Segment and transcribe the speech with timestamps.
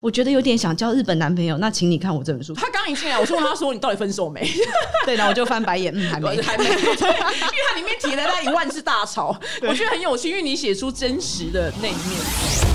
[0.00, 2.54] 我觉得有点想交日本男朋友，那请你看我这本书。
[2.54, 4.40] 他刚一进来，我就问他说：“你到底分手没？”
[5.04, 6.64] 对，然后我就翻白眼，嗯，还没， 还没。
[6.64, 6.96] 对，因为
[7.68, 12.69] 它里面提了那一万字大吵，我觉得很有趣，因为你写出真实的那一面。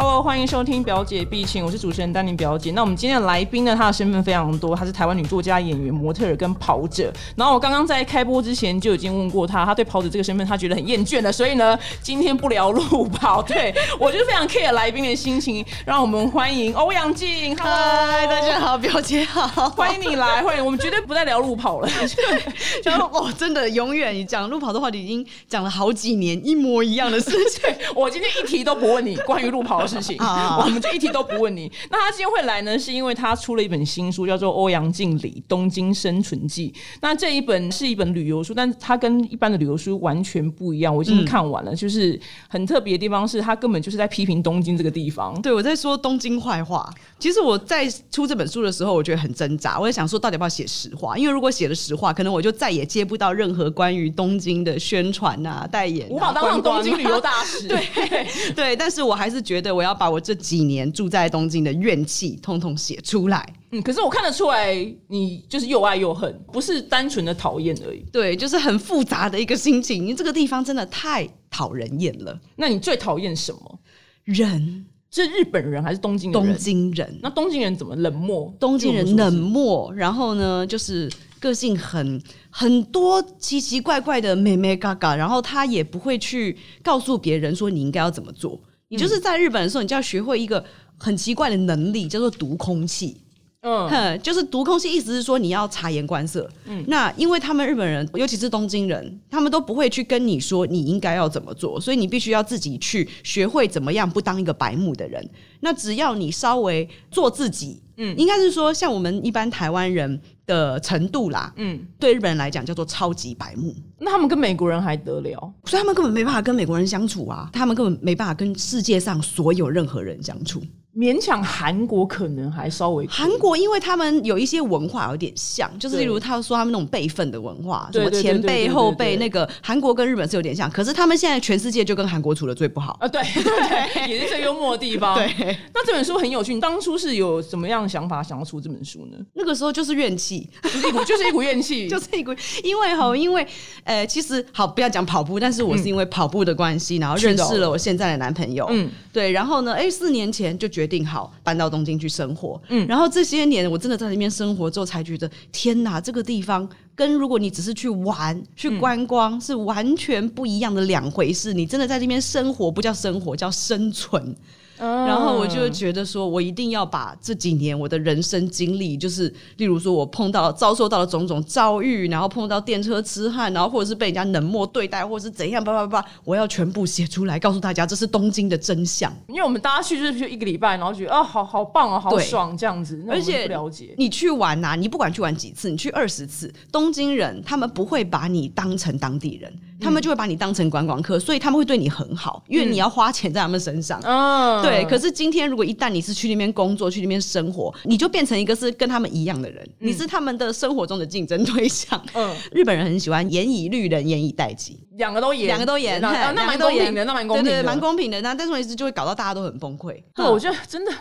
[0.00, 2.70] Hello，欢迎收听表姐必请，我是主持人丹宁表姐。
[2.70, 7.12] 那我们今天的来宾呢，她的身份非常多，她是台湾女作家、演员、模特儿跟跑者。
[7.34, 13.42] 然后我刚刚在开播之前就已经问过她，她对跑者这个身份她觉得很厌倦了，所以呢，今天不聊路跑。
[13.48, 17.56] 对我就是非常 care 来宾的心情，让我们欢迎欧阳靖。
[17.56, 21.88] 嗨，大家好，表姐好，欢迎你来，欢迎我们绝对不再聊路跑了。
[22.84, 27.68] 然后哦，真的永远你讲路跑的话题已经讲了好几年，一模一样的事情。
[27.96, 29.87] 我今天一题都不问你关于路跑。
[29.88, 31.70] 事情，我们就一题都不问你。
[31.90, 36.72] 那他今天会来呢，是因为他出了一本新书，叫做《欧阳靖里东京生存记》。
[37.00, 40.94] 那这一本是一本旅游书，但是它跟一般的旅游书完全不一样。
[40.94, 45.40] 我已经看完了，就是很特别的地方是，他根本就是在批评东京这个地方。
[45.40, 46.88] 对我在说东京坏话。
[47.18, 49.78] 其实我在出这本书的时候，我觉得很挣扎。
[49.78, 51.16] 我在想说，到底要不要写实话？
[51.16, 57.66] 因为如果写了实话，可能我就再也接不到任何关于东京的宣传啊、代言，无法当上东京旅游大使。
[57.68, 63.54] 对对，但是我还是觉得我要把我这几年住在东京的怨气通通写出来。
[63.70, 64.74] 嗯，可是我看得出来，
[65.06, 68.04] 你就是又爱又恨，不是单纯的讨厌而已。
[68.12, 70.04] 对，就是很复杂的一个心情。
[70.04, 72.36] 你这个地方真的太讨人厌了。
[72.56, 73.78] 那你最讨厌什么
[74.24, 74.86] 人？
[75.10, 76.42] 是日本人还是东京人？
[76.42, 77.18] 东京人。
[77.22, 78.52] 那东京人怎么冷漠？
[78.58, 82.20] 东京人冷漠，然后呢，就是个性很
[82.50, 88.60] 很多奇奇怪怪的妹妹嘎嘎，然后他也不会去告诉别人说你应该要怎么做。
[88.88, 90.64] 你就是在日本的时候，你就要学会一个
[90.96, 93.16] 很奇怪的能力，叫做读空气。
[93.60, 96.48] 嗯哼，就是读空气，意思是说你要察言观色。
[96.66, 105.28] 嗯，那因为他们日本人，尤其是东京人，他们都不会去跟你说你应该要怎么做，所以你必须要自己去学会怎么样不当一个白目的人。
[105.58, 113.72] 那只要你稍微做自己，嗯，应该是说像我们一般台湾人的程度啦，嗯，对日本人来讲叫做超级白目。
[113.98, 115.54] 那他们跟美国人还得了？
[115.66, 120.60] 所以他们根本没办法跟美国人相处啊，他们根本没办法跟世界上所有任何人相处。
[120.98, 130.68] 勉强韩国可能还稍微韩国，因为他们有一些文化有点像，就是例如他说他们那种辈分的文化，什么前辈后辈，那个韩国跟日本是有点像。
[130.68, 133.06] 可是他们现在全世界就跟韩国处的最不好啊！
[133.06, 135.14] 对 对，也是最幽默的地方。
[135.14, 136.52] 对，那这本书很有趣。
[136.52, 139.16] 你当初是有什么样的想法想要出这本书呢？
[139.34, 142.34] 那个时候就是怨气，就是一股就是一股怨气， 就是一股。
[142.64, 143.46] 因为哈，因为
[143.84, 148.66] 呃，其实好不要讲跑步，但是我是因为跑步的关系，然后认识了我现在的男朋友。
[148.70, 151.68] 嗯，对，然后呢，哎，四年前就决定好搬到。
[151.68, 161.52] 东京去生活，嗯，然后这些年我真的在那边生活之后，才觉得天哪，这个地方跟如果你只是去玩、去观光是完全不一样的两回事。
[161.52, 164.34] 你真的在这边生活，不叫生活，叫生存。
[164.78, 179.12] 然后我就觉得说，我一定要把这几年我的人生经历，就是例如说我碰到遭受到了种种遭遇，然后碰到电车痴汉，然后或者是被人家冷漠对待，或者是怎样，叭叭叭，我要全部写出来，告诉大家这是东京的真相。
[179.28, 183.04] 因为我们大家去就是一个礼拜，然后觉得啊，好好棒啊，好爽这样子。
[183.08, 189.52] 而且了解你去玩呐，你不管去玩几次，你去二十次，东京人他们不会把你当成当地人。
[189.80, 194.00] 他们就会把你当成观光客，所以他们会对你很好，因为你要花钱在他们身上。
[194.02, 194.84] 嗯，对。
[194.86, 202.00] 可是今天如果一旦你是去那边工作、去那边生活，你就变成一个是跟他们一样的人，你是他们的生活中的竞争对象。
[202.14, 208.20] 嗯，日本人很喜欢严以律人，严以待己，两个都严，两个都严，那蛮公平的，那蛮公平的，蛮公平的。
[208.20, 210.02] 那但是问题是就会搞到大家都很崩溃。
[210.14, 210.92] 对，我觉得真的。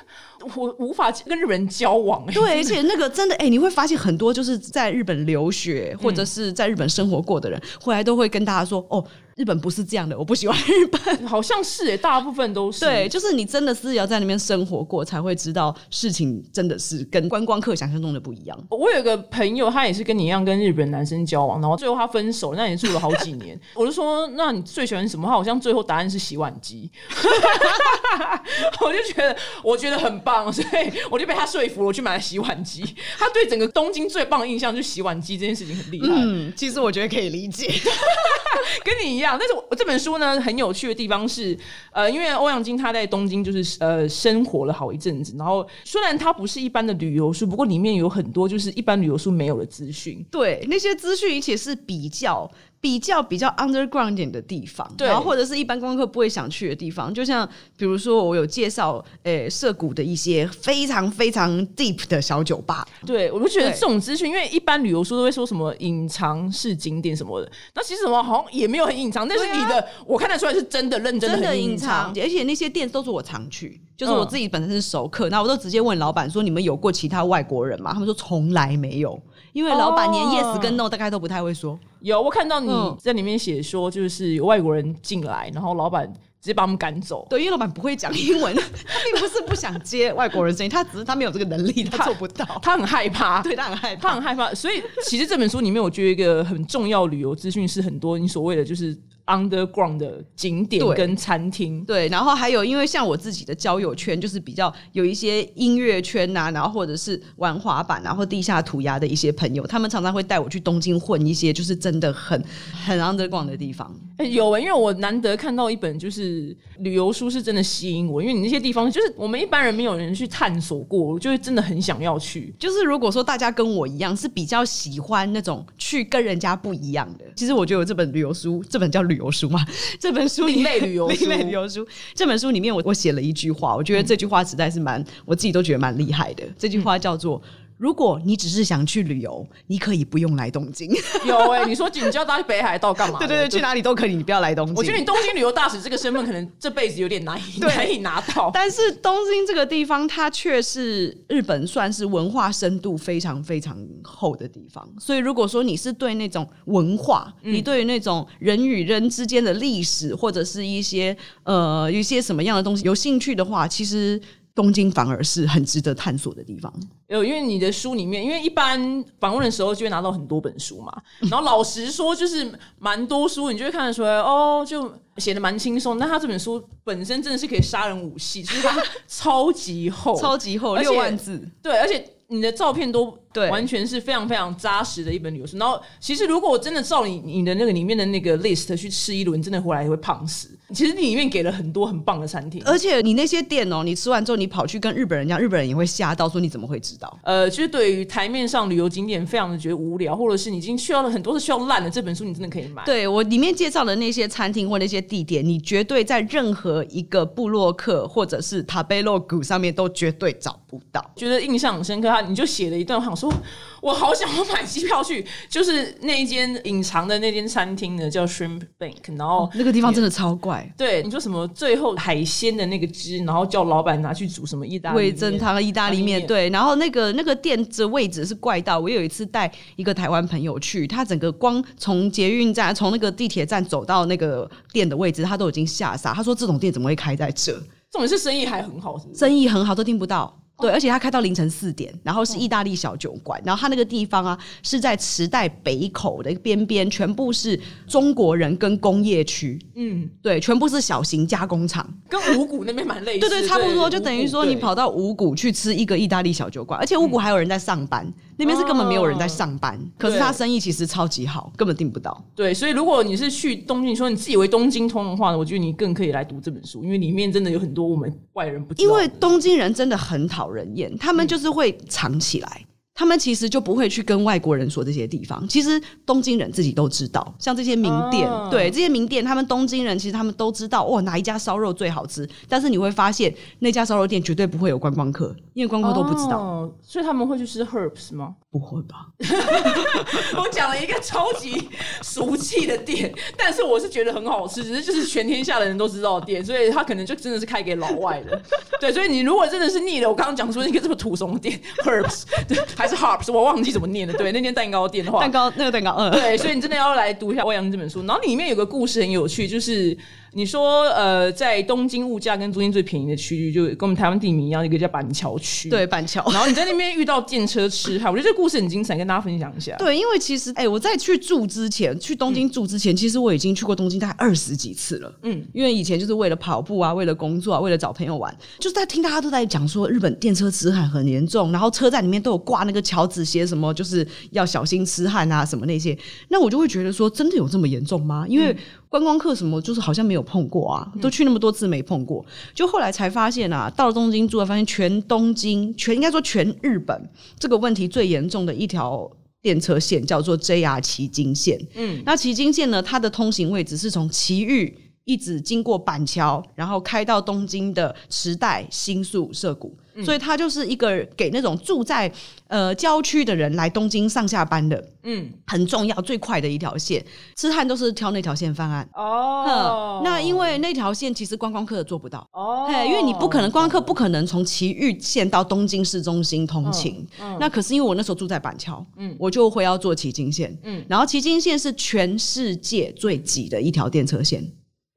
[0.56, 9.04] 我无法跟日本人交往，对，而且那个真的，哎，你会发现很多就是在日本留学或者是在日本生活过的人，回来都会跟大家说，哦。
[9.38, 10.98] 日本不是这样的，我不喜欢日本。
[11.28, 12.80] 好像是诶，大部分都是。
[12.80, 18.58] 对，就是你真的是要在那边生活过，才会知道事情真的是跟观光客想象中的不一样。
[18.70, 23.58] 我有个朋友，他也是跟你一样跟日本男生交往，然后最后他分手，那也住了好几年。
[23.76, 25.28] 我就说，那你最喜欢什么？
[25.28, 26.90] 他好像最后答案是洗碗机。
[28.82, 32.84] 我就觉得，我觉得很棒，所以我就被他说服了，我去买了洗碗机。
[33.20, 36.08] 他对整个东京最棒的印象就是洗碗机这件事情很厉害。
[36.10, 37.68] 嗯，其实我觉得可以理解，
[38.84, 39.27] 跟你一样。
[39.36, 41.58] 但是我这本书呢，很有趣的地方是，
[41.92, 50.24] 呃，因为欧阳菁他在东京就是呃生活了好一阵子，然后虽然它不是一般的旅游书，不过里面有很多就是一般旅游书没有的资讯。
[50.30, 55.08] 对，那些资讯，而且是比较比较比较 underground 点的地方，对。
[55.08, 63.80] 然后或者是一般观光客不会想去的地方，就像比如说我有介绍，诶、涉谷的一些非常非常 deep 的小酒吧，对，我就觉得对。
[63.80, 79.20] 这种资讯，因为一般旅游书都会说什么隐藏式景点什么的，那其实什么好像也没有很隐藏，但是你的、我看得出来是真的认真真的很隐藏，而且那些店都是我常去，就是我自己本身是熟客，那、我都直接问老板说：“你们有过其他外国人吗？”他们说从来没有，
[79.52, 81.78] 因为老板连哦 yes 跟 no 大概都不太会说。
[82.08, 87.28] 有我看到你嗯在里面写说，就是有外国人进来，然后老板直接把我们赶走。
[87.30, 92.46] 对，因为老板不会讲英文， 他并不是不想接外国人生意，他只是他没有这个能力，他做不到。
[92.62, 94.10] 他很害怕， 对他很害怕。
[94.10, 101.86] 他很害怕，所以其实这本书里面，我觉得一个很重要旅游资讯是很多你所谓的就是 underground 的景点跟餐厅。
[101.86, 112.44] 对，然后还有，因为像我自己的交友圈，就是比较有一些音乐圈呐、然后或者是玩滑板啊，或地下涂鸦的一些朋友，他们常常会带我去东京混一些，就是真的很
[112.86, 113.96] 很 underground 的地方。
[114.18, 122.54] 欸有欸，因为我难得看到一本就是旅游书，是真的吸引我，因为你那些地方就是我们一般人没有人去探索过，我就会真的很想要去。
[122.58, 129.66] 就是如果说大家跟我一样是比较喜欢那种去跟人家不一样的，其实我觉得我这本旅游书，这本叫旅游书嘛，
[130.00, 131.86] 这本书里另类旅游书另类旅游书，
[132.16, 136.44] 这本书里面我我写了一句话，我觉得这句话实在是蛮，我自己都觉得蛮厉害的。
[136.58, 137.42] 这句话叫做。
[137.78, 140.90] 如果你只是想去旅游，你可以不用来东京。
[141.26, 143.20] 有哎、你说你叫大家去北海道干嘛？
[143.20, 144.76] 对对对，去哪里都可以，你不要来东京。
[144.76, 148.50] 我觉得你东京旅游大使这个身份，可能这辈子有点难以对难以拿到。
[148.54, 154.88] 但是东京这个地方，它却是日本算是文化深度非常非常厚的地方。
[155.00, 164.20] 所以，如果说你是对那种文化，你对于那种人与人之间的历史，或者是一些呃一些什么样的东西有兴趣的话，其实
[164.58, 166.74] 东京反而是很值得探索的地方。
[167.10, 170.92] 有，因为你的书里面，因为一般访问的时候就会拿到很多本书嘛，
[171.30, 176.00] 然后老实说，就是蛮多书，你就会看得出来，哦，就写的蛮轻松。
[176.00, 181.40] 但他这本书本身真的是可以杀人武器，就是它超级厚， 超级厚，六万字。
[181.62, 185.58] 对，而且你的照片都对完全是非常非常扎实的一本旅游书。
[185.58, 190.50] 然后，其实如果我真的照你你的那个里面的那个 list 去吃一轮，真的回来会胖死。
[190.74, 197.18] 其实你里面给了很多很棒的餐厅，而且你那些店哦，你吃完之后，你跑去跟日本人讲，日本人也会吓到，说你怎么会知道？
[197.24, 202.84] 呃，其实对于台面上旅游景点非常的觉得无聊，或者是你已经需要了很多是需要烂的这本书，你真的可以买。
[202.84, 211.02] 对我里面介绍的那些餐厅或那些地点，你绝对在任何一个部落客或者是塔贝洛谷上面都绝对找不到。
[211.16, 213.27] 觉得印象很深刻，他你就写了一段，我想说，
[213.82, 226.50] 我好想要买机票去，就是那一间隐藏的那间餐厅呢，叫 Shrimp Bank，然后、那个地方真的超怪，对你说什么最后海鲜的那个汁，然后叫老板拿去煮什么意大利味面噌汤、意大利面，对。
[226.50, 236.14] 然后那个那个店的位置是怪到，我有一次带一个台湾朋友去，他整个光从捷运站从那个地铁站走到那个店的位置，他都已经吓傻。
[236.14, 237.54] 他说这种店怎么会开在这？
[237.92, 239.16] 重点是生意还很好，是是？
[239.16, 240.42] 生意很好，都听不到。
[240.60, 262.24] 对，而且他开到凌晨四点，然后是意大利小酒馆，然后他那个地方啊是在池袋北口的边边，全部是中国人跟工业区，嗯，对，全部是小型加工厂，跟五谷那边蛮类似， 对对，差不多，就等于说你跑到五谷去吃一个意大利小酒馆，而且五谷还有人在上班，那边是根本没有人在上班，可是他生意其实超级好，根本订不到。
[262.36, 268.88] 对，所以如果你是去东京，你说你自以为东京通的话，我觉得你更可以来读这本书，因为里面真的有很多我们外人不知道。
[268.88, 272.62] 因为东京人真的很讨人厌，他们就是会藏起来。
[272.98, 282.28] 他们其实就不会去跟外国人说这些地方，其实东京人自己都知道，像这些名店，哦对这些名店，他们东京人其实他们都知道，哇，哪一家烧肉最好吃。
[282.50, 288.36] 但是你会发现，那家烧肉店绝对不会有观光客，因为观光客都不知道，哦，所以他们会去吃 herbs 吗？
[288.50, 289.08] 不会吧？
[290.36, 291.70] 我讲了一个超级
[292.02, 298.42] 俗气的店，但是我是觉得很好吃，只是就是全天下的人都知道的店，所以他可能就真的是开给老外的。
[298.80, 304.14] 对，所以你如果真的是腻了，我刚刚讲说一个这么土怂的店 herbs 对还是 harps，我忘记怎么念了。
[304.14, 308.04] 对，那间蛋糕店的话，蛋糕那个蛋糕，嗯，对，所以你真的要来读一下《欧阳》这本书。
[308.06, 309.98] 然后里面有个故事很有趣，就是
[310.34, 315.70] 你说呃，在东京物价跟租金最便宜的区域，就跟我们台湾地名一样，一个叫板桥区。
[315.70, 316.24] 对，板桥。
[316.32, 319.76] 然后你在那边遇到电车痴汉， 我觉得这个故事很精彩，跟大家分享一下。
[319.78, 325.12] 对，因为其实，哎、我在去住之前，去东京住之前，其实我已经去过东京大概二十几次了。
[325.24, 335.98] 嗯，因为以前就是为了跑步啊，为了工作啊，为了找朋友玩，就是在听大家都在讲说日本电车痴汉很严重，然后车站里面都有挂那个条子，写什么就是要小心痴汉啊什么那些。
[336.30, 338.26] 那我就会觉得说，真的有这么严重吗？
[338.28, 338.56] 因为
[338.98, 342.26] 观光客什么就是好像没有碰过啊，都去那么多次没碰过。
[342.56, 349.08] 就后来才发现啊，到了东京住了，发现全东京，全应该说全日本这个问题最严重的一条
[349.40, 351.60] 电车线，叫做 JR 旗津线。
[351.76, 354.76] 嗯，那旗津线呢，它的通行位置是从奇玉。
[355.08, 359.74] 一直经过板桥，然后开到东京的池袋、新宿、涩谷，
[360.04, 362.12] 所以它就是一个给那种住在
[362.50, 367.04] 呃郊区的人来东京上下班的，嗯，很重要、最快的一条线。
[367.38, 368.88] 痴汉都是挑那条线方案。
[368.96, 370.02] 哦。
[370.04, 372.28] 那因为那条线其实观光客做不到。
[372.34, 377.08] 哦，因为你不可能观光客不可能从埼玉线到东京市中心通勤。
[377.40, 384.46] 那可是因为我那时候住在板桥，嗯，我就会要坐埼京线，嗯，然后埼京线是全世界最挤的一条电车线。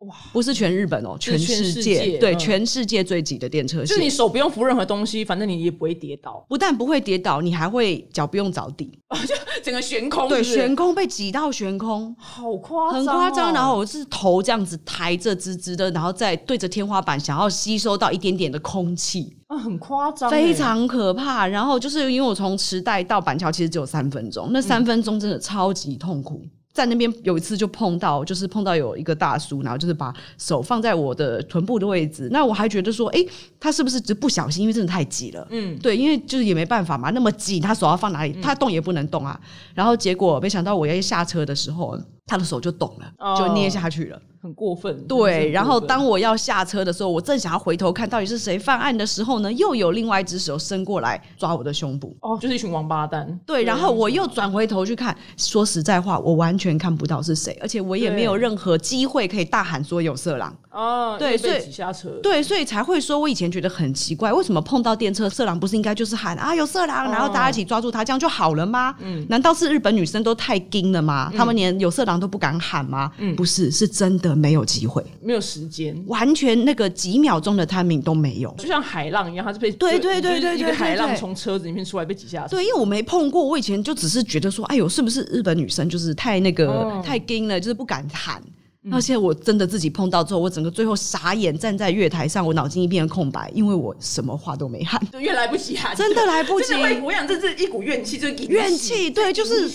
[0.01, 6.43] 哇，不是全日本哦，全世界对全世界最挤的电车线，就是你手不用扶任何东西，反正你也不会跌倒。
[6.49, 10.27] 不但不会跌倒，你还会脚不用着地，就 整个悬空。
[10.27, 13.53] 对，悬空被挤到悬空，好夸张，很夸张。
[13.53, 21.47] 然后我是头这样子抬着直直的，然后再对着天花板，想要吸收到一点点的空气啊，很夸张，非常可怕。
[21.47, 26.41] 然后就是因为我从池袋到板桥其实只有三分钟，那三分钟真的超级痛苦。
[26.73, 33.25] 在那边有一次就碰到，就是碰到有一个大叔，然后就是把手放在我的臀部的位置，那我还觉得说，哎，
[33.59, 34.63] 他是不是只不小心？
[34.63, 38.33] 因为真的太挤了，嗯，对，因为就是也没办法嘛，那么挤，他手要放哪里？
[38.41, 39.39] 他动也不能动啊。
[39.75, 41.99] 然后结果没想到我要下车的时候。
[42.31, 45.05] 他的手就懂了，就捏下去了，很过分。
[45.09, 52.17] 对，然后当我要下车的时候，我正想要回头看到底是谁犯案的时候呢，又有另外一只手伸过来抓我的胸部。
[52.21, 53.37] 哦，就是一群王八蛋。
[53.45, 60.57] 对，然后我又转回头去看，说实在话，我完全看不到是谁，而且我也没有任何机会可以大喊说有色狼。
[60.71, 62.11] 哦，对，所以挤下车。
[62.23, 68.95] 对，所以才会说，我以前觉得很奇怪，为什么碰到电车色狼不是应该就是喊啊有色狼，然后大家一起抓住他，这样就好了吗？
[69.01, 71.33] 嗯，难道是日本女生都太惊了吗？
[71.37, 73.11] 他们连有色狼都不敢喊吗？
[73.19, 88.41] 嗯，不是，是真的没有机会，没有时间，完全那个几秒钟的 timing 都没有，就像海浪一样，他是被对对对对对海浪从车子里面出来被挤下对，因为我没碰过，我以前就只是觉得说，哎呦，是不是日本女生就是太那个太惊了，就是不敢喊。
[88.83, 96.73] 那现在我真的自己碰到之后，我整个最后傻眼，站在月台上，我脑筋一片空白，因为我什么话都没喊，就越来不及喊，真的来不及。
[97.03, 99.69] 我想这是一股怨气，就是怨气，对，就是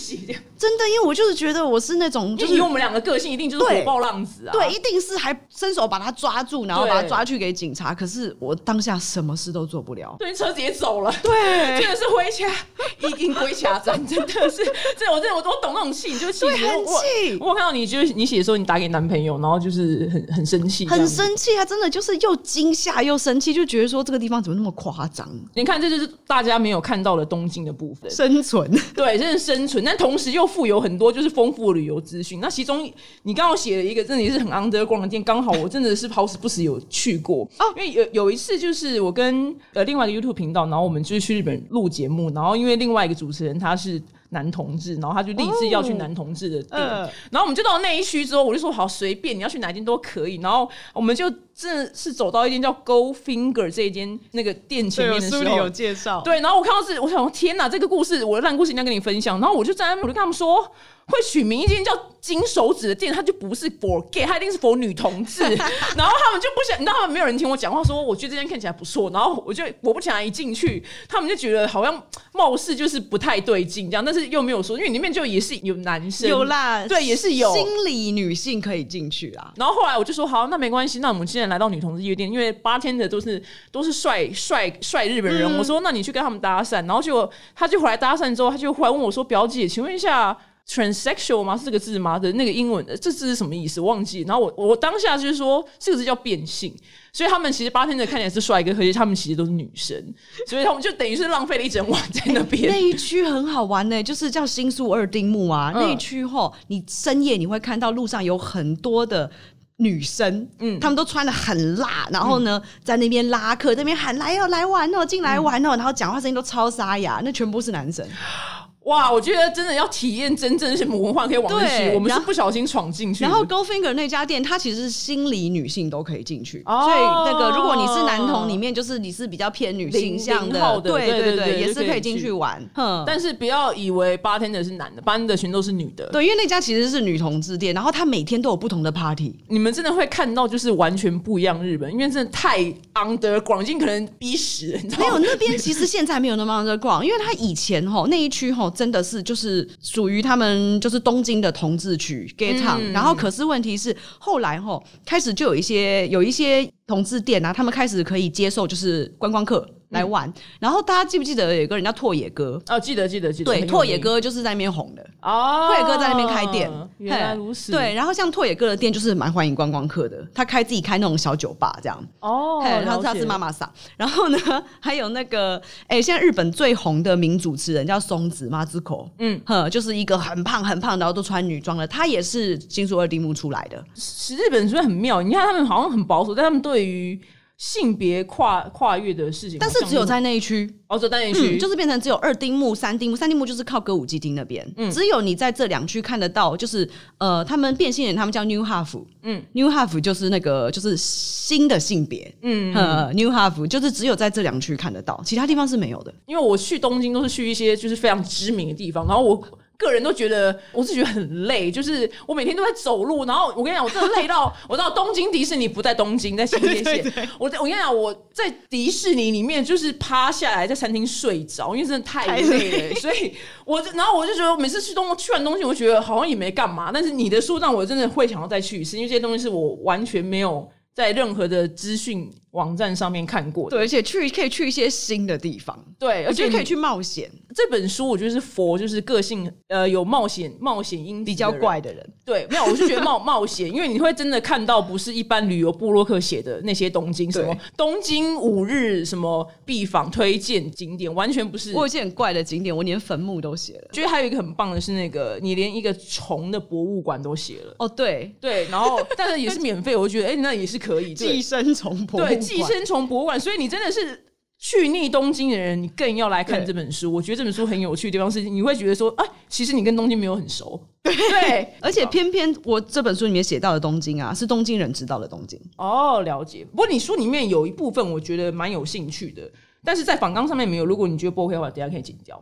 [0.57, 7.93] 真的，因为我就是觉得我是那种，就是因为我们两个个性一定就是火爆浪子啊，对，一定是还伸手把他抓住，然后把他抓去给警察。
[7.93, 11.31] 可是我当下什么事都做不了，对，车子也走了，对，
[11.79, 14.65] 真的是回家一定归家站，真的是，
[14.97, 17.37] 这我真的我我懂那种气，就气，很气。
[17.39, 20.05] 我看到你就是你写的时候，你打给男朋友，然后就是。
[20.05, 25.27] 很很生气，很生气，他真的就是又惊吓又生气，就觉得说这个地方怎么那么夸张？
[25.53, 32.39] 你看，这就是大家没有看到的东京的部分，生存 对，真的生存，但同时又富有很多就是丰富的旅游资讯。
[32.39, 32.89] 那其中
[33.23, 37.65] 你刚好写了一个，真的也是很 underground 的店，刚好我真的是好死不死有去过啊。
[37.75, 44.01] 因为有有一次就是我跟呃另外一个 YouTube 频道，然后我们就是去日本录节目，然后因为另外一个主持人他是。
[44.35, 46.79] 男同志，然后他就立志要去男同志的店，
[47.31, 50.35] 然后我们就到那一区之后，我就说好随便，你要去哪间都可以。
[50.41, 56.21] 然后我们就真的是走到一间叫 Go Finger 这一间那个店前面的时候，有介绍。
[56.21, 59.39] 对，然后我看到是，我想天哪，这个故事我的烂故事一定要跟你分享。
[59.39, 60.69] 然后我就在那，我就跟他们说。
[61.07, 65.43] 会取名一间叫金手指的店，它就不是 for gay，它一定是 for 女同志。
[65.95, 69.07] 然后他们就不想，你知道，他们没有人听我讲话，说我觉得这间看起来不错。
[69.11, 79.53] 然后我就果不其然一进去，他们就觉得好像貌似就是不太对劲这样，但是又没有说，因为里面就也是有男生，有啦，对，也是有心理女性可以进去啊。
[79.57, 85.57] 然后后来我就说好，那没关系，那我们现在来到女同志夜店，因为八天的都是都是帅帅帅日本人。
[85.57, 90.37] 我说那你去跟他们搭讪，然后就他就回来搭讪之后，他就回来问我说：“表姐，请问一下。”
[90.67, 91.55] transsexual 吗？
[91.55, 92.17] 是这个字吗？
[92.17, 93.79] 的那个英文的这字是什么意思？
[93.79, 94.23] 忘记。
[94.27, 96.75] 然后我我当下就是说，这个字叫变性，
[97.13, 99.95] 所以他们其实八天的看起来是帅哥，可是他们其实都是女生，
[100.47, 102.63] 所以他们就等于是浪费了一整晚在那边。
[102.73, 105.71] 那一区很好玩呢，就是叫新宿二丁目啊。
[105.75, 109.29] 那一区吼，你深夜你会看到路上有很多的
[109.77, 118.07] 女生，嗯，他们都穿的很辣，然后呢，在那边拉客，那边喊来哦，来玩哦，进来玩哦，然后讲话声音都超沙哑，那全部是男生。
[118.85, 121.89] 哇，我觉得真的要体验真正什么文化，可以往那去。
[121.95, 123.23] 我们是不小心闯进去。
[123.23, 132.63] 然后 Go Finger 那家店，它其实是心理女性都可以进去，所以那个如果你是男童，里面就是你是比较偏女性向的，对对对，也是可以进去玩。
[133.07, 136.05] 但是不要以为八天的是男的，八天的全都是女的。
[136.11, 139.35] 对，因为那家其实是女同志店，然后它每天都有不同的 party。
[139.47, 142.59] 你们真的会看到就是完全不一样日本，因为真的太
[142.93, 144.79] underground，已经可能逼死。
[144.99, 149.67] 没有那边其实现在没有那么 underground，因为它以前哈那一区哈真的是就是。
[149.81, 160.31] 属于他们就是东京的同志区 gay town，然后可是问题是后来吼开始就有一些有一些同志店啊，他们开始可以接受就是观光客来玩。
[160.59, 162.61] 然后大家记不记得有一个人叫拓野哥？
[162.69, 163.51] 哦，记得记得记得。
[163.51, 165.05] 对，拓野哥就是在那边红的。
[165.21, 167.71] 哦，拓野哥在那边开店，原来如此。
[167.71, 172.03] 对，然后像拓野哥的店就是蛮欢迎观光客的，他开自己开那种小酒吧这样。
[172.19, 173.71] 哦，然后他是妈妈桑。
[173.97, 174.37] 然后呢，
[174.79, 183.83] 还有那个哎，现在日本最红的名主持人叫松子马子口，嗯，哼，就是一个很胖很胖，然后都穿女装的，他也是新宿二丁目出来的。
[183.95, 185.21] 是日本是不是很妙？
[185.21, 187.19] 你看他们好像很保守，但他们对于。
[187.57, 202.73] 性别跨跨越的事情，但是只有在那一区哦，在那一区，就是变成只有二丁目、三丁目，三丁目就是靠歌舞伎町那边，嗯，只有你在这两区看得到，就是呃，他们变性人，他们叫 New Half，嗯，New Half 就是那个就是新的性别，嗯
[203.15, 206.13] ，New Half 就是只有在这两区看得到，其他地方是没有的。
[206.25, 209.41] 因为我去东京都是去一些就是非常知名的地方，然后我。
[209.77, 217.29] 个人都觉得，我是觉得很累，就是我每天都在走路，然后我跟你讲，我真的累到，我到东京迪士尼不在东京，在新天线。
[217.39, 222.95] 我我跟你讲，我在迪士尼里面就是趴下来在餐厅睡着，因为真的太累了。
[222.95, 223.33] 所以，
[223.65, 226.91] 我然后我就觉得每次去东去完东西，我觉得好像也没干嘛。
[226.93, 232.31] 但是你的书让我真的会想要再去一次，因为这些东西是我完全没有在任何的资讯。
[232.55, 237.29] 网站上面看过，对，而且去可以去一些新的地方，对，而且可以去冒险。
[237.53, 251.73] 这本书我觉得是佛，就是个性呃有冒险冒险因比较怪的人，对，没有，我是觉得冒 冒险，因为你会真的看到不是一般旅游部落客写的那些东京什么东京五日什么必访推荐景点，完全不是。
[251.73, 253.89] 我有些很怪的景点，我连坟墓都写了。
[253.91, 257.75] 觉得还有一个很棒的是那个，你连一个虫的博物馆都写了。
[257.79, 261.13] 哦，对对，然后但是也是免费，我觉得哎，那也是可以。
[261.13, 263.39] 寄生虫博对寄生虫博物馆。
[263.39, 264.25] 所以你真的是
[264.57, 267.11] 去逆东京的人，你更要来看这本书。
[267.11, 270.81] 我觉得这本书很有趣的地方是，你会觉得说，哎，其实你跟东京没有很熟。
[271.03, 275.59] 对， 而且偏偏我这本书里面写到的东京啊，是东京人知道的东京。
[275.77, 276.65] 哦，了解。
[276.71, 279.43] 不过你书里面有一部分，我觉得蛮有兴趣的。
[279.87, 280.85] 但是在访纲上面没有。
[280.85, 282.41] 如果你觉得不 OK 的话，等下可以剪掉。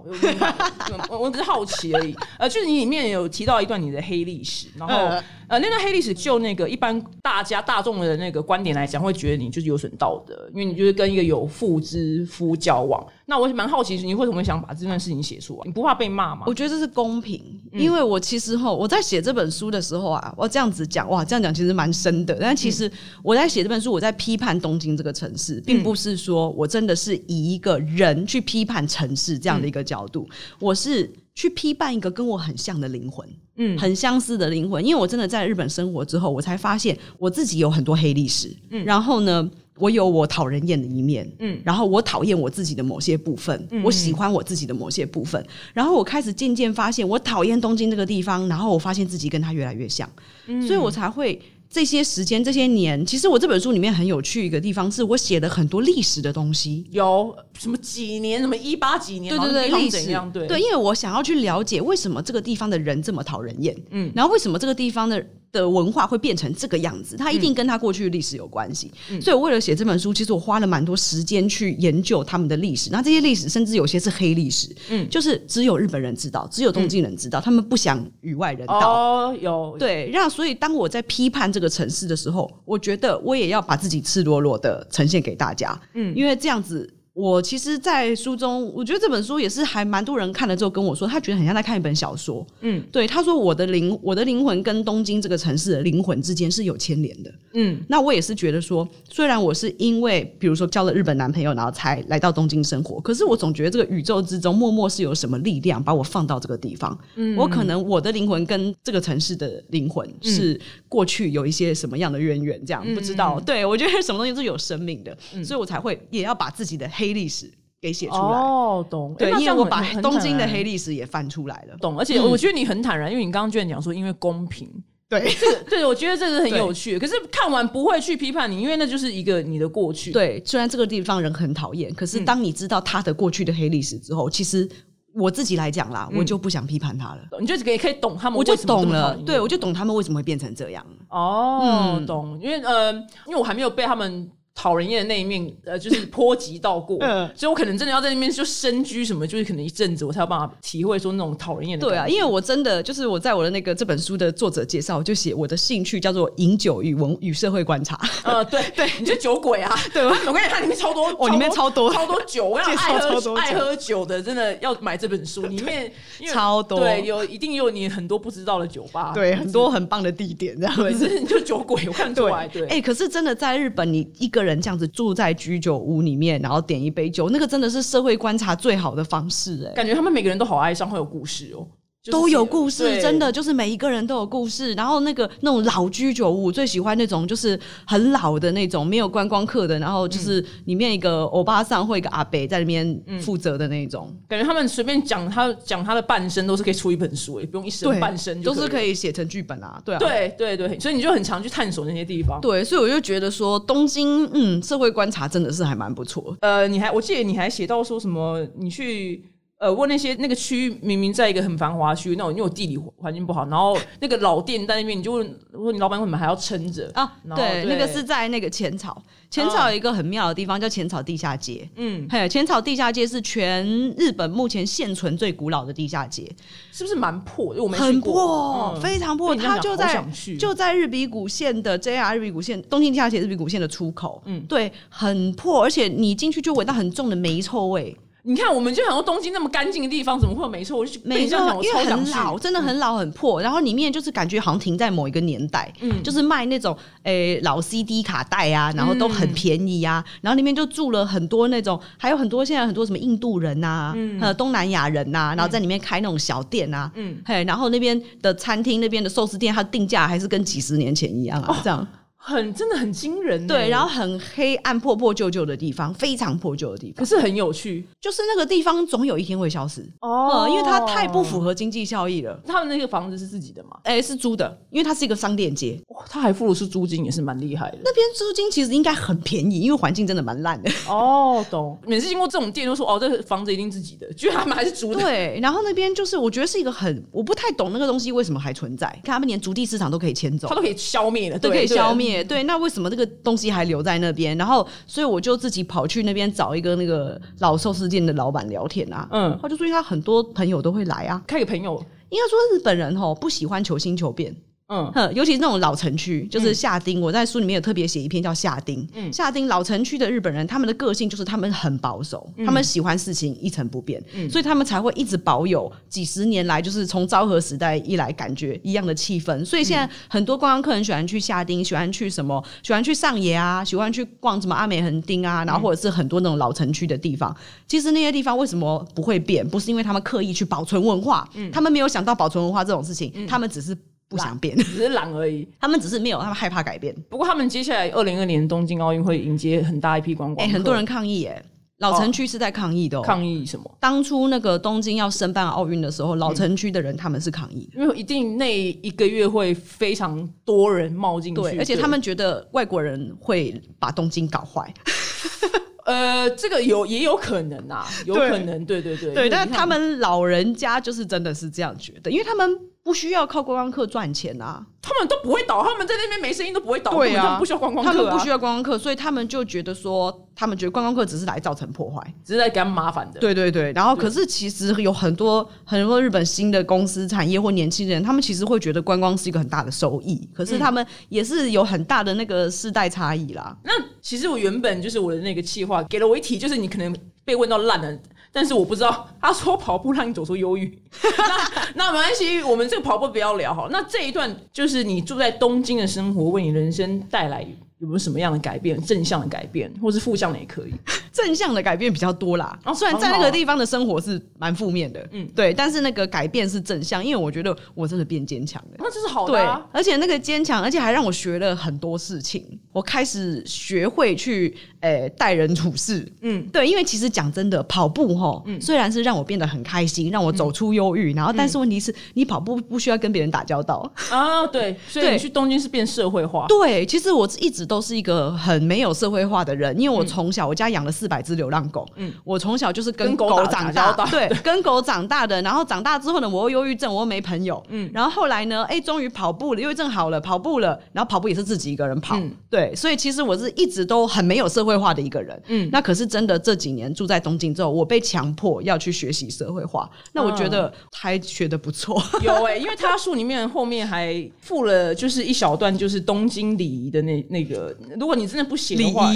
[1.09, 2.15] 我我只是好奇而已。
[2.39, 13.05] 呃，就是你里面有提到一段你的黑历史，然后呃，那段黑历史就那个一般大家大众的那个观点来讲，会觉得你就是有损道德，因为你就是跟一个有妇之夫交往。
[13.25, 15.61] 那我蛮好奇，你为什么想把这段事情写出来？
[15.65, 16.43] 你不怕被骂吗？
[16.45, 22.37] 我觉得这是公平，因为我其实后我在写这本书的时候啊，我这样子讲哇，这样讲其实蛮深的。
[22.39, 30.27] 但其实我在写这本书，我在批判东京这个城市，并不是说我真的是以一个人去批判城市这样的一个角度，
[30.59, 34.83] 我是去批判一个跟我很像的灵魂，嗯，很相似的灵魂。
[34.85, 39.49] 因为我真的在日本生活之后，我才发现我自己有很多黑历史，嗯，然后呢。
[39.79, 43.81] 我有我讨人厌的一面，嗯，然后我讨厌我自己的某些部分，嗯。
[43.83, 45.43] 我喜欢我自己的某些部分，
[45.73, 50.07] 然后我开始渐渐发现，我讨厌东京这个地方，然后我发现自己跟他越来越像，
[50.45, 50.61] 嗯。
[50.61, 51.41] 所以我才会。
[51.73, 60.05] 这些时间，这些年，其实我这本书里面很有趣一个地方，是我写的很多历史的东西，有什么几年，什么一八几年，对对对，历史。
[60.31, 81.63] 对对，因为我想要去了解为什么这个地方的人这么讨人厌，嗯，然后为什么这个地方的的文化会变成这个样子，它一定跟它过去的历史有关系，所以我为了写这本书，其实我花了蛮多时间去研究他们的历史，那这些历史甚至有些是黑历史，嗯，就是只有日本人知道，只有东京人知道，他们不想与外人道，哦，有对，让所以当我在批判这个。
[81.63, 86.93] 个城市的时候，我觉得我也要把自己赤裸裸的呈现给大家，嗯，因为这样子。
[87.13, 92.45] 我其实，在书中，我觉得这本书也是还蛮多人看了之后跟我说，他觉得很像在看一本小说。
[92.61, 97.31] 嗯，对，他说我的灵，我的灵魂跟东京这个城市的灵魂之间是有牵连的。
[97.53, 106.97] 嗯，那我也是觉得说，虽然我是因为比如说交了日本男朋友，然后才来到东京生活，可是我总觉得这个宇宙之中默默是有什么力量把我放到这个地方。
[107.13, 113.39] 嗯，我可能我的灵魂跟这个城市的灵魂是过去有一些什么样的渊源，这样不知道。
[113.39, 116.89] 对我觉得什么东西是有生命的，所以我才会也要把自己的。
[117.02, 121.99] 黑历史给写出来哦，懂对，因为我把东京的黑历史也翻出来了，懂。
[121.99, 124.69] 而且我觉得你很坦然，因为你刚刚居然讲说，因为公平，
[125.09, 126.97] 对， 这个对，我觉得这是很有趣。
[126.97, 130.13] 可是看完不会去批判你，因为那就是一个你的过去。
[130.13, 134.69] 对，虽然这个地方人很讨厌，可是当你知道他的过去的黑历史之后，其实
[135.13, 137.21] 我自己来讲啦，我就不想批判他了。
[137.41, 139.13] 你就可以可以懂他们，我就懂了。
[139.25, 140.85] 对，我就懂他们为什么会变成这样。
[141.09, 142.39] 哦，懂。
[142.41, 142.93] 因为呃，
[143.27, 144.31] 因为我还没有被他们。
[144.55, 147.29] 讨人厌的那一面，呃，就是波及到过，嗯。
[147.35, 151.87] 所以我可能真的要在那边就深居什么，就是可能一阵子，我才有办法体会说那种讨人厌的。
[151.87, 157.99] 对啊，因为我真的就是我在我的那个这本书的作者介绍，就写我的兴趣叫做饮酒与文与社会观察。
[158.23, 159.75] 呃，对 对，你就酒鬼啊？
[159.91, 162.21] 对，我跟你看里面超多， 哦，里面超多超多。
[162.25, 165.91] 酒，我要爱喝爱喝酒的，真的要买这本书，里面
[166.31, 174.42] 超多，对，有一定有你很多不知道的酒吧，对，很多很棒的地点，这样子，你就酒鬼，我看出来，对，哎，可是真的在日本，你一个。
[174.43, 179.73] 人这样子住在居酒屋里面，然后点一杯酒，那个真的是社会观察最好的方式哎。
[179.73, 181.65] 感觉他们每个人都好哀伤，会有故事哦。
[182.11, 184.73] 都有故事，真的就是每一个人都有故事。
[184.73, 189.79] 然后那个那种老居酒屋，最喜欢那种就是很老的那种，没有观光客的。
[189.79, 194.13] 然后就是里面一个欧巴桑或一个阿伯在里面负责的那种。
[194.27, 199.81] 感觉他们随便讲他讲他的半生，都是可以出一本书，也不用一生半生，都是可以写成剧本啊。
[199.85, 202.41] 对啊，对对对，所以你就很常去探索那些地方。
[202.41, 206.35] 对，所以我就觉得说东京，嗯，社会观察真的是还蛮不错。
[206.41, 209.23] 呃，你还我记得你还写到说什么，你去。
[209.63, 217.09] 呃，问那些那个区域明明在一个很繁华区，那我因为我地理环境不好，然后那个老店在那边，你就问，问你老板为什么还要撑着啊？
[217.33, 221.65] 对，那个是在那个浅草，浅草有一个很妙的地方叫浅草地下街。
[221.77, 223.65] 嗯，还有浅草地下街是全
[223.97, 226.29] 日本目前现存最古老的地下街，
[226.73, 227.55] 是不是蛮破？
[227.57, 229.33] 我很破，非常破。
[229.33, 230.05] 它就在
[230.37, 234.21] 就在日比谷线的 JR 日比谷线东京地下铁日比谷线的出口。
[234.25, 237.95] 嗯，对，很破，而且你进去就闻到很重的霉臭味。
[238.25, 240.77] 你看，我们就想说东京那么干净的地方，怎么会有霉臭？
[240.77, 243.41] 我就没错，因为很老，真的很老很破。
[243.41, 250.01] 然后里面就是感觉好像停在某一个年代，嗯，就是卖那种诶老 CD 卡带啊，然后都很便宜啊。
[250.21, 261.85] 然后里面就住了很多那种，还有很多现在很多什么印度人呐，嗯，东南亚人呐，然后在里面开那种小店啊，嗯，嘿，然后那边的餐厅那边的寿司店，它定价还是跟几十年前一样啊，这样。
[262.25, 272.39] 很真的很惊人，对，然后很黑暗、破破旧旧的地方，非常破旧的地方，可是很有趣，就是那个地方总有一天会消失哦，因为它太不符合经济效益了。
[272.47, 273.77] 他们那个房子是自己的吗？
[273.83, 277.77] 哎，是租的，因为它是一个商店街，哇，他还付的是租金，也是蛮厉害的。
[277.83, 280.71] 那边租金其实应该很便宜，因为环境真的蛮烂的。
[280.87, 281.77] 哦，懂。
[281.85, 285.01] 每次经过这种店，都说哦，这房子一定自己的，居然他们还是租的。
[285.01, 288.87] 对，然后那边就是我觉得是一个很，我不太懂那个东西为什么还存在。
[289.03, 292.12] 看他们连竹地市场都可以迁走，他都可以消灭了，都可以消灭。
[292.21, 292.89] 对，那为什么？
[292.89, 304.35] 这个东西还留在那边，然后所以我就自己跑去那边找一个那个老寿司店的老板聊天啊，嗯，他就说他很多朋友都会来啊，开个朋友，应该说日本人吼不喜欢求新求变。
[304.69, 306.99] 嗯，尤其是那种老城区，就是夏丁。
[306.99, 308.87] 我在书里面有特别写一篇叫夏丁。
[308.93, 319.45] 嗯，夏丁老城区的日本人，他们的个性就是他们很保守，他们喜欢事情一成不变，所以他们才会一直保有几十年来，就是从昭和时代一来感觉一样的气氛。
[319.45, 327.35] 所以现在很多观光客人喜欢去夏町，喜欢去什么，喜欢去上野啊，喜欢去逛什么阿美横町啊，然后或者是很多那种老城区的地方。
[327.67, 329.47] 其实那些地方为什么不会变？
[329.47, 333.77] 不是因为他们刻意去保存文化，他们没有想到保存文化这种事情，他们只是。
[334.13, 335.47] 不想变，只是懒而已。
[335.59, 336.95] 他们只是没有，他们害怕改变。
[337.09, 341.43] 不过，他们接下来二零二年东京奥运会迎接很大一批观光，哎，很多人抗议，哎，
[341.79, 343.01] 老城区是在抗议的。
[343.01, 343.77] 抗议什么？
[343.79, 354.71] 当初那个东京要申办奥运的时候，老城区的人他们是抗议，因为一定那一个月会非常多人冒进去，而且他们觉得外国人会把东京搞坏。
[355.85, 362.49] 呃，这个有也有可能啊，有可能，对对对，对，但他们老人家就是真的是这样觉得，因为他们。
[362.83, 364.61] 不需要靠观光客赚钱啊！
[364.81, 366.91] 他们都不会倒，他们在那边没声音都不会倒。
[366.91, 373.21] 对啊，不需要观光客，他们不需要观光客，所以他们就觉得说，他们觉得观光客只是来造成破坏，只是来给他们麻烦的。
[373.21, 383.55] 对对对，然后可是其实有很多很多日本新的公司产业或年轻人，他们其实会觉得观光是一个很大的收益，可是他们也是有很大的那个世代差异啦。
[383.63, 386.93] 那其实我原本就是我的那个计划，给了我一题，就是你可能
[387.23, 387.97] 被问到烂了。
[388.33, 390.77] 但是我不知道，他说跑步让你走出忧郁，
[391.15, 393.67] 那那没关系，我们这个跑步不要聊哈。
[393.69, 397.45] 那这一段就是你住在东京的生活，为你人生带来。
[397.83, 398.81] 有没有什么样的改变？
[398.81, 400.73] 正向的改变，或是负向的也可以。
[401.11, 402.57] 正向的改变比较多啦。
[402.63, 408.77] 然后虽然在那个地方的生活是蛮负面的，嗯，对，但是那个改变是正向，因为我觉得我真的变坚强了。
[408.77, 409.33] 那这是好的。
[409.33, 409.41] 对，
[409.73, 412.57] 而且那个坚强，而且还让我学了很多事情。
[412.71, 416.09] 我开始学会去诶待人处事。
[416.21, 424.47] 嗯，对，因为其实讲真的，跑步哈，虽然是让我变得很开心，让我走出忧郁，然后但是问题是你跑步不需要跟别人打交道啊。
[424.47, 426.47] 对，所以你去东京是变社会化。
[426.47, 427.72] 对，其实我一直都。
[427.73, 435.41] 都是一个很没有社会化的人，因为我从小我家养了四百只流浪狗，嗯，我从小就是跟狗长大，对， 跟狗长大的。
[435.41, 442.15] 然后长大之后呢，我又忧郁症，我又没朋友，嗯，然后后来呢，哎，终于跑步了，忧郁症好了，跑步了，然后跑步也是自己一个人跑，
[442.47, 457.62] 对，所以其实我是一直都很没有社会化的一个人，嗯，那可是真的这几年住在东京之后，我被强迫要去学习社会化，那我觉得还学的不错， 有哎，因为他书里面后面还附了就是一小段就是东京礼仪的那那个。
[457.99, 459.11] 如果你真的不写的话，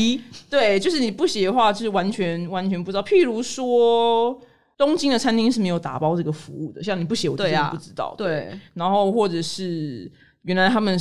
[0.49, 3.03] 对，就是你不写的话，就是完全完全不知道。
[3.03, 4.39] 譬如说，
[4.77, 8.13] 东京的餐厅是没有打包这个服务的，像你不写，我真的不知道。
[8.17, 10.11] 对，然后或者是
[10.43, 10.97] 原来他们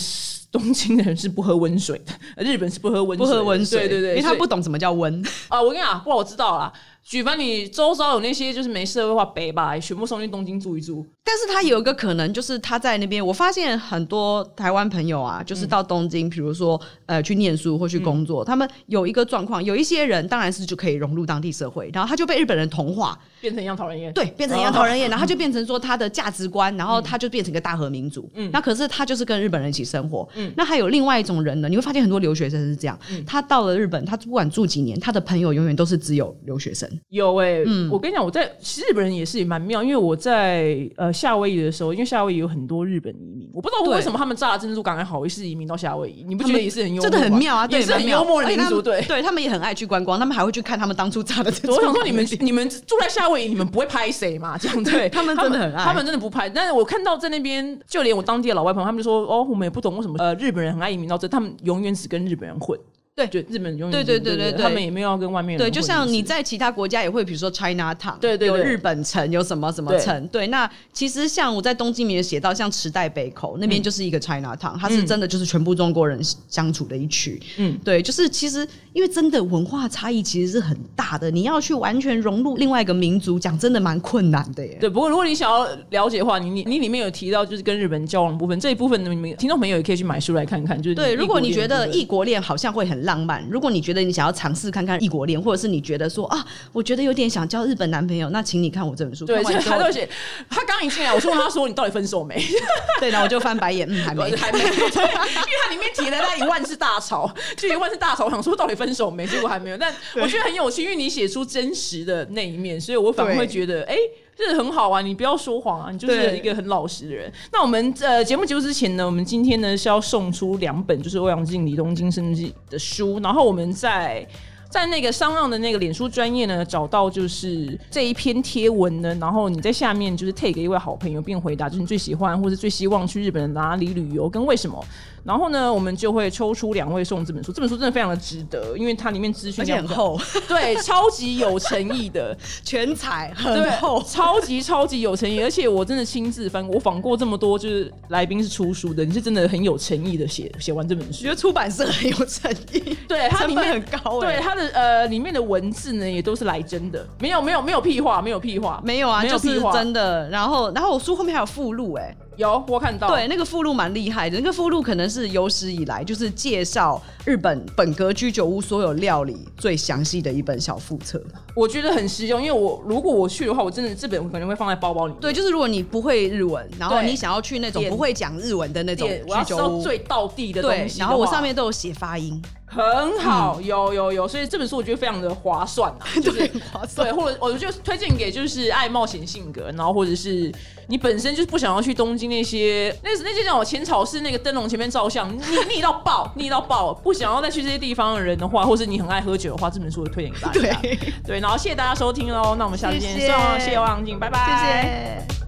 [0.51, 5.61] 东京的人是不喝温水的，日本是不喝温不喝温水，对对对，因为他不懂什么叫温啊。
[5.61, 6.73] 我跟你讲，不，我知道了。
[7.09, 11.07] 举凡你周遭有那些就是没社会化北吧，全部送去东京住一住。
[11.23, 24.13] 但是他有一个可能，就是他在那边，我发现很多台湾朋友啊，就是到东京，比如说呃去念书或去工作，他们有一个状况，有一些人当然是就可以融入当地社会，然后他就被日本人同化，变成一样讨人厌。
[24.13, 28.29] 对，变成一样讨人厌， 然后他就变成说他的价值观，然后他就变成一个大和民族。
[28.35, 30.29] 嗯，那可是他就是跟日本人一起生活。
[30.35, 36.89] 嗯，那还有另外一种人呢，你会发现很多留学生是这样，他到了日本，他不管住几年，他的朋友永远都是只有留学生。
[37.09, 37.63] 有哎。
[37.91, 47.11] 我跟你讲，我在其实日本人也是蛮妙，因为我在呃夏威夷的时候，因为夏威夷有很多日本移民，我不知道为什么他们炸珍珠港还好意思移民到夏威夷，你不觉得也是很幽默？
[47.11, 51.77] 真的很妙啊，也是很幽默的民族，对，对他们也很爱去观光，他们还会去看他们当初炸的珍珠。
[51.77, 54.57] 我想说，你们你们住在夏威夷，你们不会拍谁嘛？
[54.59, 56.49] 这样对， 他们真的很爱，他们真的不拍。
[56.49, 62.79] 但是我看到在那边，就连我当地的老外朋友，他们就说：“哦，我们也不懂为什么呃日本人很爱移民到这，他们永远只跟日本人混。”
[63.17, 70.49] 对，就日本永远对对对对对，他们也没有要跟外面对，就像你在其他国家也会，比如说 China Town，对对，有日本城，有什么什么城，对。
[70.49, 84.77] 那其实像我在东京里面写到，像池袋北口那边就是一个 China Town，它是真的就是全部中国人相处的一区，嗯，对，就是其实因为真的文化差异其实是很大的，你要去完全融入另外一个民族，讲真的蛮困难的耶。
[84.79, 90.77] 对，不过如果你想要了解的话，你你你里面有提到就是跟日本交往部分这一部分，你们听众朋友也可以去买书来看看。
[90.77, 99.25] 就是对，如果你觉得异国恋好像会很浪漫，如果你觉得你想要尝试看看异国恋，或者是你觉得说啊，我觉得有点想交日本男朋友，那请你看我这本书。
[99.25, 100.07] 对，他都写。
[100.51, 102.37] 他刚一进来，我问他说你到底分手没？
[103.01, 104.59] 对，然后我就翻白眼，嗯，还没， 还没。
[104.59, 109.27] 因为他里面提了那一万字大潮， 就一万字大潮，我想说到底分手没？
[109.27, 109.77] 结果还没有。
[109.79, 113.97] 但我觉得很有趣，因为你写出真实的那一面，所以我反而会觉得，哎。
[114.37, 115.01] 这很好啊！
[115.01, 115.91] 你不要说谎啊！
[115.91, 117.33] 你就是一个很老实的人。
[117.51, 124.27] 那我们呃节目结束之前呢，我们今天呢是要送出两本就是欧阳靖、李东京生记的书，然后我们在
[124.69, 134.85] 在那个商浪的那个脸书专业呢找到就是这一篇贴文呢，然后你在下面就是 take 一位好朋友并回答，就是你最喜欢或是最希望去日本哪里旅游跟为什么。
[135.27, 137.51] 然后呢，我们就会抽出两位送这本书。
[137.53, 145.43] 这本书真的非常的值得，因为它里面资讯 很厚，对，超级有诚意的全彩，很厚，超级超级有诚意。
[145.43, 151.25] 而且我真的亲自翻，我访过这么多就是来宾是出书的，你是真的很有诚意的写写完这本书。
[151.25, 160.29] 觉得出版社很有诚意，对，它里面很高，对它的呃里面的文字呢也都是来真的，没有没有没有屁话，没有屁话，没有啊，就是真的。
[160.31, 162.17] 然后然后我书后面还有附录，哎。
[162.37, 171.23] 有我看到，对那个附录蛮厉害的，那个附录可能是有史以来就是介绍日本本格居酒屋所有料理最详细的一本小附册。
[171.55, 175.15] 我觉得很实用，因为我如果我去的话，我真的这本可能会放在包包里。
[175.21, 182.43] 对，就是如果你不会日文，然后你想要去那种不会讲日文的那种居酒屋，最道地的东西，然后我上面都有写发音。
[182.77, 187.09] 很好，有有有，所以这本书我觉得非常的划算啊， 对，划算。
[187.09, 190.53] 对，或者我就推荐给就是爱冒险性格，然后或者是
[190.89, 195.41] 你本身就是不想要去东京那些那那些叫我浅草寺那个灯笼前面照相腻
[195.75, 200.61] 腻到爆 腻到爆，不想要再去这些地方的人的话，或是你很爱喝酒的话，这本书我推荐给大家。
[200.83, 204.39] 对对，然后谢谢大家收听喽，那我们下次见，谢谢谢谢王静，拜拜。
[204.61, 205.46] 谢谢。